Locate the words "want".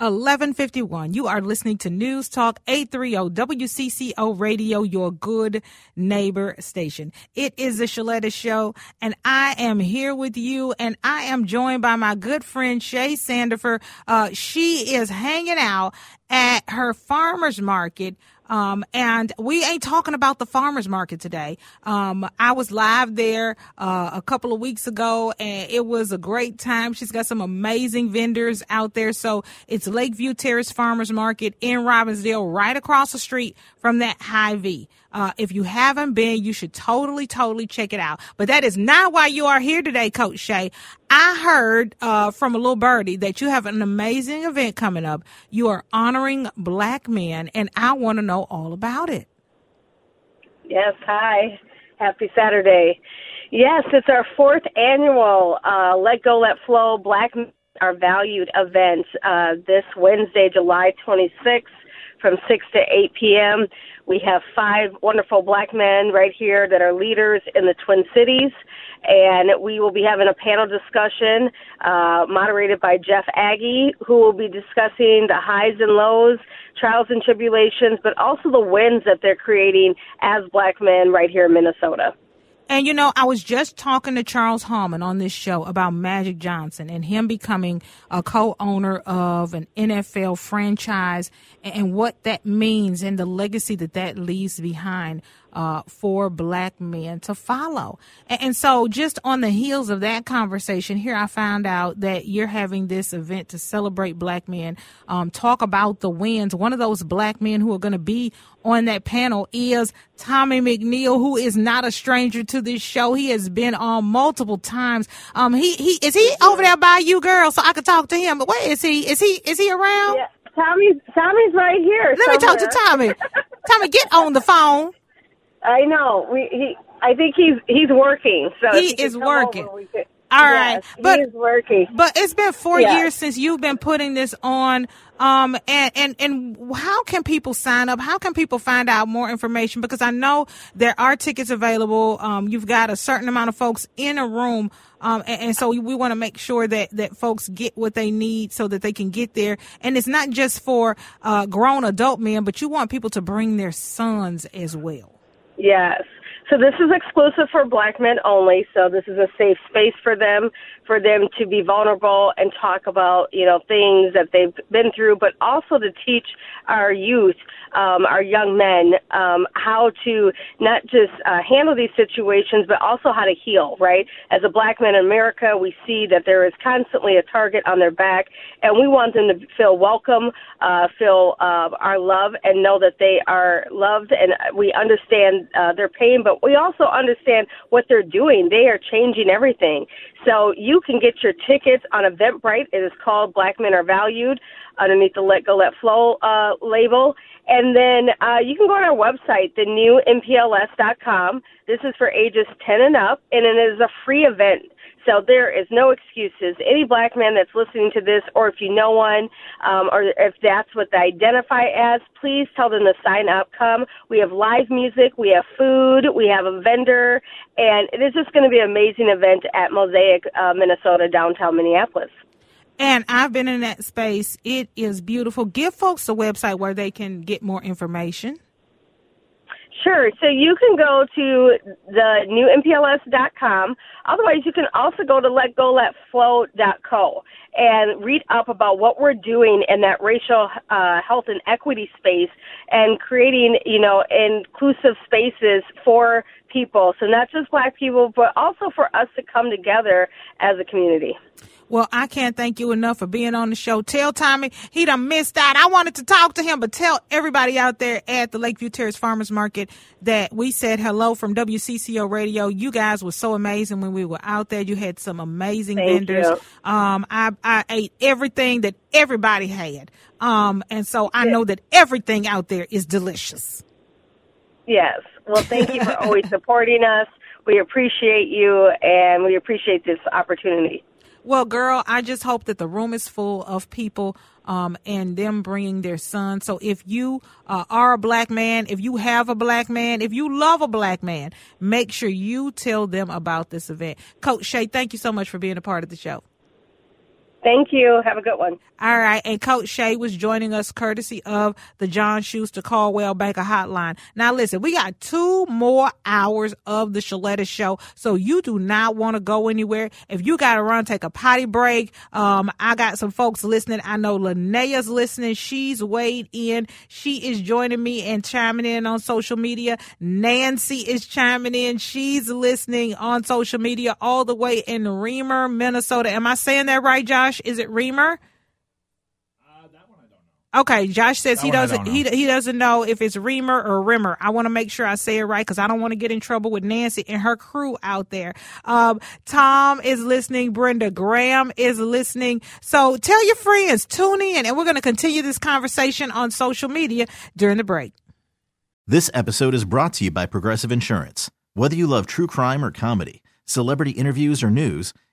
47.94-48.18, 145.94-146.12, 152.70-152.90, 178.88-179.14, 308.96-309.16, 334.30-334.46, 335.80-335.92